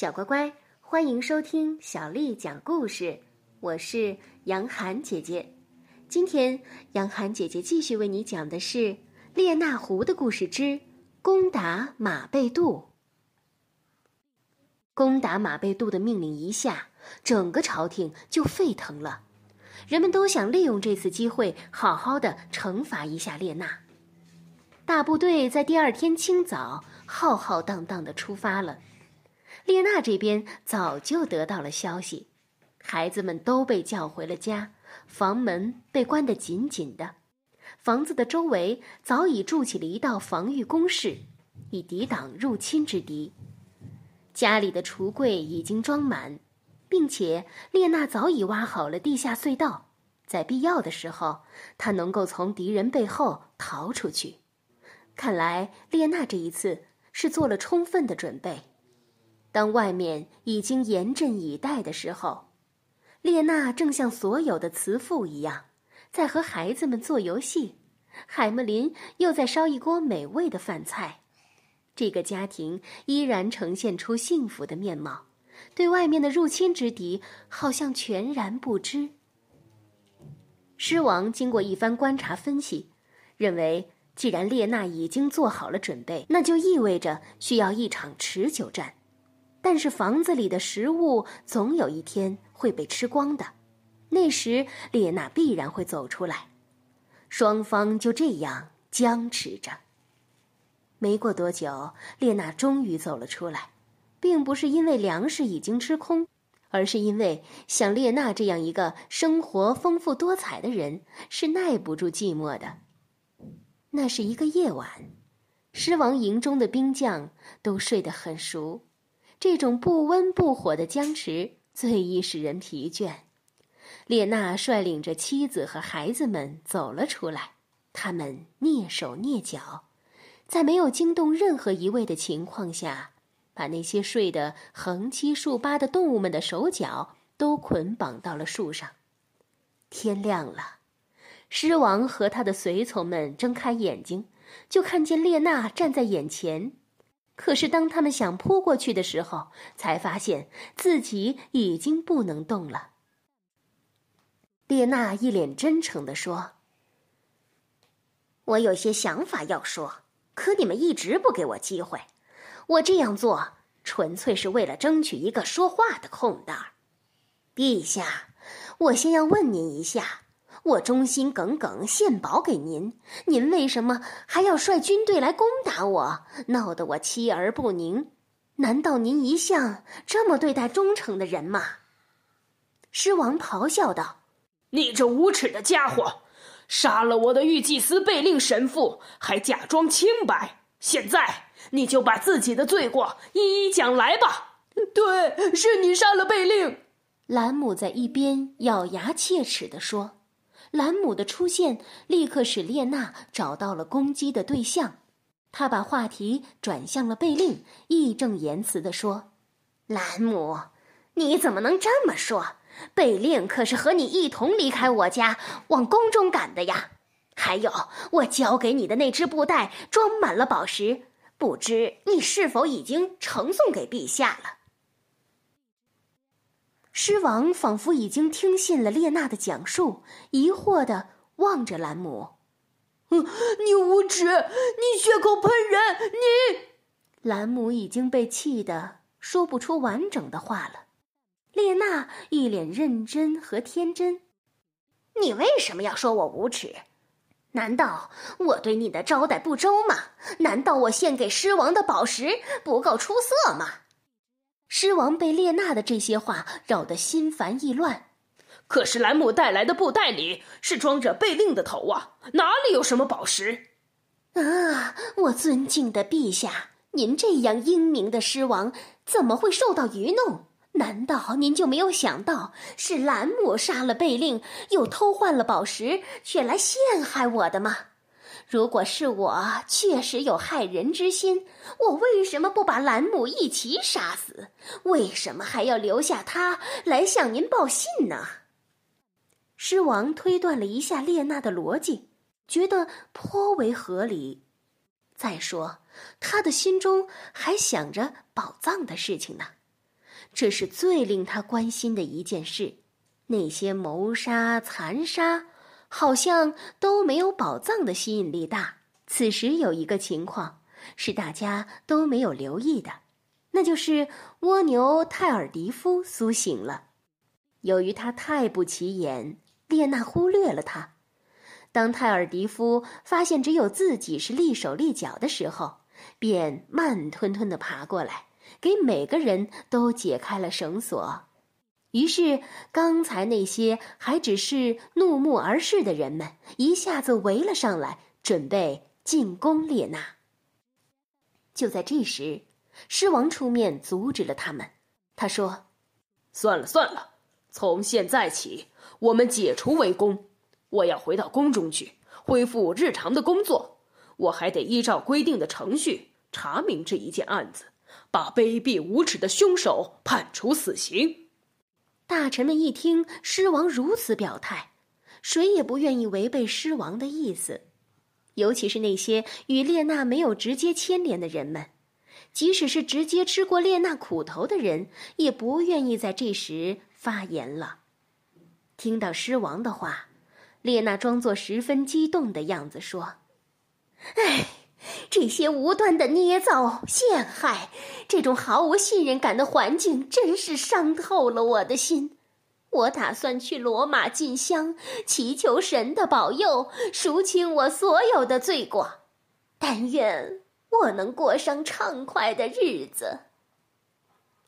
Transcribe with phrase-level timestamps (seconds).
[0.00, 0.50] 小乖乖，
[0.80, 3.20] 欢迎收听小丽讲故事，
[3.60, 5.54] 我是杨涵姐姐。
[6.08, 6.58] 今天，
[6.92, 8.78] 杨涵姐姐继续为你讲的是
[9.34, 10.80] 《列那狐的故事之
[11.20, 12.76] 攻打马贝杜》。
[14.94, 16.88] 攻打马贝杜的命令一下，
[17.22, 19.20] 整个朝廷就沸腾了，
[19.86, 23.68] 人们都想利用这次机会好好的惩罚一下列那。
[24.86, 28.78] 大部队在第二天清早浩浩荡荡的出发了。
[29.70, 32.26] 列娜这边早就得到了消息，
[32.82, 34.72] 孩子们都被叫回了家，
[35.06, 37.14] 房门被关得紧紧的，
[37.78, 41.18] 房子的周围早已筑起了一道防御工事，
[41.70, 43.32] 以抵挡入侵之敌。
[44.34, 46.40] 家里的橱柜已经装满，
[46.88, 49.92] 并且列娜早已挖好了地下隧道，
[50.26, 51.42] 在必要的时候，
[51.78, 54.38] 她能够从敌人背后逃出去。
[55.14, 58.62] 看来列娜这一次是做了充分的准备。
[59.52, 62.48] 当外面已经严阵以待的时候，
[63.22, 65.64] 列娜正像所有的慈父一样，
[66.12, 67.76] 在和孩子们做游戏。
[68.26, 71.20] 海默林又在烧一锅美味的饭菜。
[71.94, 75.26] 这个家庭依然呈现出幸福的面貌，
[75.74, 79.10] 对外面的入侵之敌好像全然不知。
[80.76, 82.90] 狮王经过一番观察分析，
[83.36, 88.94] 认为既然列娜已经做好了准备，那就意味着需要一场持久战。
[89.62, 93.46] 但是房子里的食物总有一天会被吃光的，
[94.08, 96.48] 那时列娜必然会走出来，
[97.28, 99.72] 双方就这样僵持着。
[100.98, 103.70] 没过多久，列娜终于走了出来，
[104.18, 106.26] 并不是因为粮食已经吃空，
[106.70, 112.78] 而是因为像列娜这样一个生活丰富多彩的人是耐不住寂寞的。
[113.90, 114.88] 那是一个夜晚，
[115.72, 117.30] 狮王营中的兵将
[117.62, 118.86] 都睡得很熟。
[119.40, 123.20] 这种不温不火的僵持最易使人疲倦。
[124.06, 127.52] 列娜率领着妻子和孩子们走了出来，
[127.94, 129.84] 他们蹑手蹑脚，
[130.46, 133.12] 在没有惊动任何一位的情况下，
[133.54, 138.90] 把那些睡得横七竖八的动物们的手脚都捆绑到了树上。
[139.88, 140.76] 天亮了，
[141.48, 144.26] 狮王和他的随从们睁开眼睛，
[144.68, 146.72] 就看见列娜站在眼前。
[147.42, 152.90] 可是，当他们想扑过去的时候，才发现自己已经不能动了。
[154.66, 156.52] 列娜一脸真诚地说
[158.44, 160.02] ：“我有些想法要说，
[160.34, 162.02] 可你们一直不给我机会。
[162.66, 166.66] 我这样做纯粹是为了争取一个说话的空档。
[167.56, 168.34] 陛下，
[168.76, 170.24] 我先要问您一下。”
[170.62, 176.20] 我忠心耿耿献宝给您，您为什么还要率军队来攻打我？
[176.48, 178.10] 闹得我妻儿不宁。
[178.56, 181.62] 难道您一向这么对待忠诚的人吗？
[182.90, 184.18] 狮王咆哮道
[184.70, 186.22] ：“你这无耻的家伙，
[186.68, 190.60] 杀了我的御祭司贝令神父，还假装清白。
[190.78, 194.58] 现在你就把自己的罪过一一讲来吧。”
[194.94, 196.80] 对，是你杀了贝令。
[197.26, 200.19] 兰姆在一边咬牙切齿地说。
[200.70, 204.98] 兰姆的出现立刻使列娜找到了攻击的对象，
[205.50, 209.32] 她把话题转向了贝令，义正言辞地说
[209.88, 210.58] ：“兰姆，
[211.14, 212.54] 你怎么能这么说？
[212.94, 215.38] 贝令可是和你一同离开我家
[215.68, 216.90] 往宫中赶的呀！
[217.34, 217.72] 还有，
[218.12, 221.02] 我交给你的那只布袋装满了宝石，
[221.36, 224.58] 不知你是否已经呈送给陛下了？”
[226.92, 232.30] 狮王仿佛已经听信了列娜的讲述，疑惑的望着兰姆
[233.10, 234.24] ：“你无耻！
[234.24, 236.10] 你血口喷人！
[236.12, 236.68] 你……”
[237.22, 240.86] 兰姆已经被气得说不出完整的话了。
[241.52, 244.22] 列娜一脸认真和天真
[245.20, 246.74] ：“你为什么要说我无耻？
[247.52, 249.96] 难道我对你的招待不周吗？
[250.38, 253.66] 难道我献给狮王的宝石不够出色吗？”
[254.72, 258.04] 狮王被列娜的这些话扰得心烦意乱，
[258.68, 263.66] 可是兰姆带来的布袋里是装着贝令的头啊，哪里有什么宝石？
[264.34, 268.72] 啊，我尊敬的陛下，您这样英明的狮王
[269.04, 270.46] 怎么会受到愚弄？
[270.74, 274.40] 难道您就没有想到是兰姆杀了贝令，
[274.70, 277.76] 又偷换了宝石，却来陷害我的吗？
[278.50, 281.46] 如果是我确实有害人之心，
[281.78, 284.48] 我为什么不把兰姆一起杀死？
[284.82, 288.26] 为什么还要留下他来向您报信呢？
[289.56, 292.08] 狮王推断了一下列娜的逻辑，
[292.48, 294.42] 觉得颇为合理。
[295.14, 295.78] 再说，
[296.18, 299.44] 他的心中还想着宝藏的事情呢。
[300.32, 302.78] 这是最令他关心的一件事。
[303.28, 305.46] 那些谋杀、残杀，
[305.90, 308.76] 好像都没有宝藏的吸引力大。
[309.06, 310.60] 此时有一个情况
[310.96, 312.90] 是大家都没有留意的，
[313.50, 314.06] 那就是
[314.40, 316.84] 蜗牛泰尔迪夫苏醒了。
[317.62, 320.92] 由于他太不起眼，列娜忽略了他。
[321.72, 325.78] 当泰尔迪夫发现只有自己是立手立脚的时候，
[326.18, 328.26] 便慢吞吞地爬过来，
[328.60, 331.24] 给每个人都解开了绳索。
[331.92, 332.40] 于是，
[332.70, 340.16] 刚才那些还只是怒目而视的人们，一下子围了上来，准备进攻列娜。
[341.52, 342.42] 就在这时，
[342.88, 344.70] 狮王出面阻止了他们。
[345.16, 345.66] 他说
[346.32, 347.10] ：“算了算了，
[347.50, 348.66] 从现在起，
[349.00, 350.26] 我们解除围攻。
[350.70, 353.78] 我要回到宫中去，恢复日常的工作。
[354.16, 357.64] 我还得依照规定的程序查明这一件案子，
[358.12, 361.26] 把卑鄙无耻的凶手判处死刑。”
[362.10, 364.72] 大臣们一听狮王如此表态，
[365.22, 367.68] 谁也不愿意违背狮王的意思，
[368.34, 371.66] 尤其是那些与列娜没有直接牵连的人们，
[372.32, 377.78] 即使是直接吃过列娜苦头的人，也不愿意在这时发言了。
[378.76, 380.08] 听到狮王的话，
[380.62, 383.14] 列娜装作十分激动的样子说
[384.18, 384.48] ：“哎。”
[385.08, 387.68] 这些无端的捏造、陷害，
[388.08, 392.16] 这种毫无信任感的环境，真是伤透了我的心。
[392.70, 399.00] 我打算去罗马进香，祈求神的保佑，赎清我所有的罪过。
[399.58, 400.40] 但愿
[400.70, 403.18] 我能过上畅快的日子。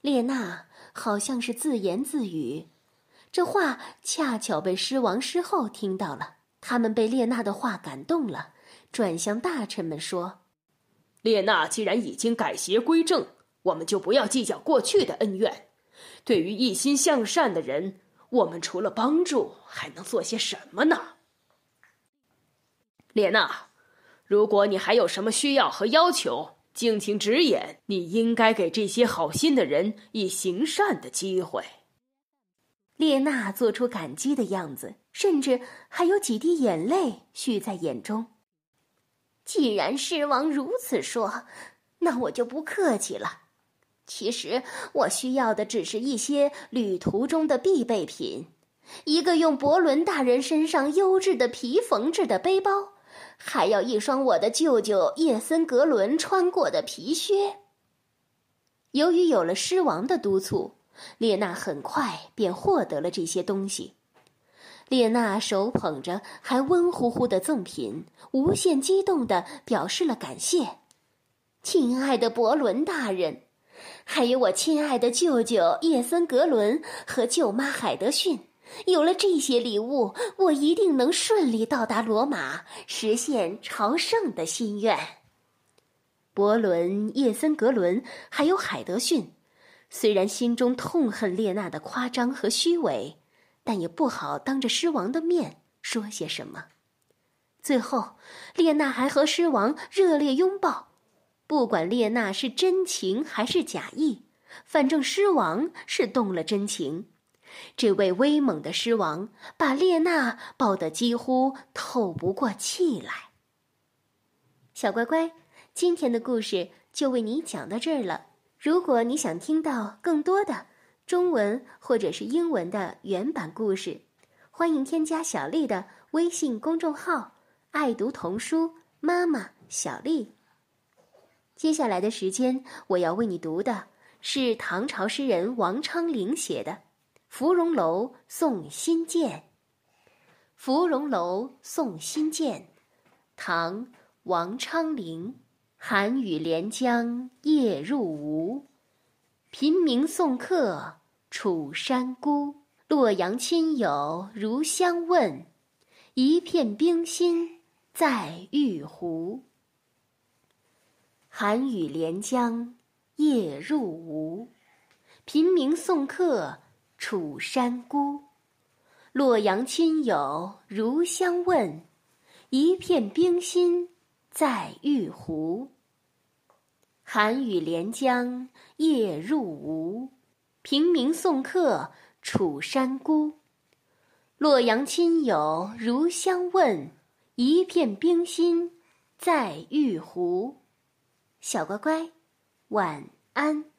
[0.01, 2.69] 列娜好像是自言自语，
[3.31, 6.37] 这话恰巧被狮王狮后听到了。
[6.61, 8.51] 他们被列娜的话感动了。
[8.93, 10.41] 转向大臣们说
[11.23, 13.27] ：“列娜既然已经改邪归正，
[13.63, 15.69] 我们就不要计较过去的恩怨。
[16.25, 21.01] 对于一心向善的人，我们除了帮助，还能做些什么呢？”
[23.15, 23.69] 列娜，
[24.25, 27.81] 如果你还有什么需要和要求，敬请直言。
[27.87, 31.65] 你应该给这些好心的人以行善的机会。
[32.97, 38.32] 列娜做出感激的样子，甚至还有几滴眼泪蓄在眼中。
[39.45, 41.45] 既然狮王如此说，
[41.99, 43.43] 那我就不客气了。
[44.07, 44.63] 其实
[44.93, 48.47] 我需要的只是一些旅途中的必备品：
[49.05, 52.95] 一个用伯伦大人身上优质的皮缝制的背包，
[53.37, 57.59] 还要一双我的舅舅叶森格伦穿过的皮靴。
[58.91, 60.75] 由于有了狮王的督促，
[61.19, 63.95] 列娜很快便获得了这些东西。
[64.93, 70.69] 列娜手捧着还温乎乎的赠品，无限激动地表示了感谢。
[71.63, 73.45] 亲爱的伯伦大人，
[74.05, 78.39] 还有我亲爱的舅舅叶森格伦和舅妈海德逊，
[78.85, 84.99] 有了这些礼物，我一定能顺利到达罗马，实现朝圣的心愿。
[86.35, 89.33] 伯伦、叶森格伦还有海德逊，
[89.89, 93.17] 虽然心中痛恨列娜的夸张和虚伪。
[93.65, 96.67] 但也不好当着狮王的面说些什么。
[97.63, 98.17] 最后，
[98.55, 100.89] 列娜还和狮王热烈拥抱。
[101.47, 104.25] 不管列娜是真情还是假意，
[104.65, 107.09] 反正狮王是动了真情。
[107.77, 113.31] 这位威猛的狮王把列娜抱得几乎透不过气来。
[114.73, 115.33] 小乖乖，
[115.75, 118.27] 今天的故事就为你讲到这儿了。
[118.59, 120.67] 如果你想听到更多的，
[121.13, 124.01] 中文或者是英文的原版故事，
[124.51, 127.35] 欢迎添加小丽的微信公众号
[127.71, 130.33] “爱读童书妈妈小丽”。
[131.55, 133.89] 接下来的时间，我要为你读的
[134.23, 136.73] 是唐朝诗人王昌龄写的
[137.29, 139.31] 《芙蓉楼送辛渐》。
[140.55, 142.61] 《芙蓉楼送辛渐》，
[143.37, 143.85] 唐·
[144.23, 145.39] 王昌龄。
[145.77, 148.67] 寒雨连江夜入吴。
[149.51, 151.01] 平明送客
[151.33, 152.55] 楚山孤，
[152.89, 155.47] 洛阳亲友如相问，
[156.13, 157.63] 一片冰心
[157.95, 159.43] 在玉壶。
[161.31, 162.75] 寒雨连江
[163.17, 164.51] 夜入吴，
[165.25, 166.59] 平明送客
[166.99, 168.21] 楚山孤，
[169.13, 171.81] 洛阳亲友如相问，
[172.51, 173.89] 一片冰心
[174.31, 175.71] 在玉壶。
[177.03, 180.11] 寒雨连江夜入吴，
[180.63, 181.93] 平明送客
[182.23, 183.39] 楚山孤。
[184.39, 186.91] 洛阳亲友如相问，
[187.35, 188.81] 一片冰心
[189.19, 190.57] 在玉壶。
[191.41, 192.11] 小乖乖，
[192.69, 193.72] 晚安。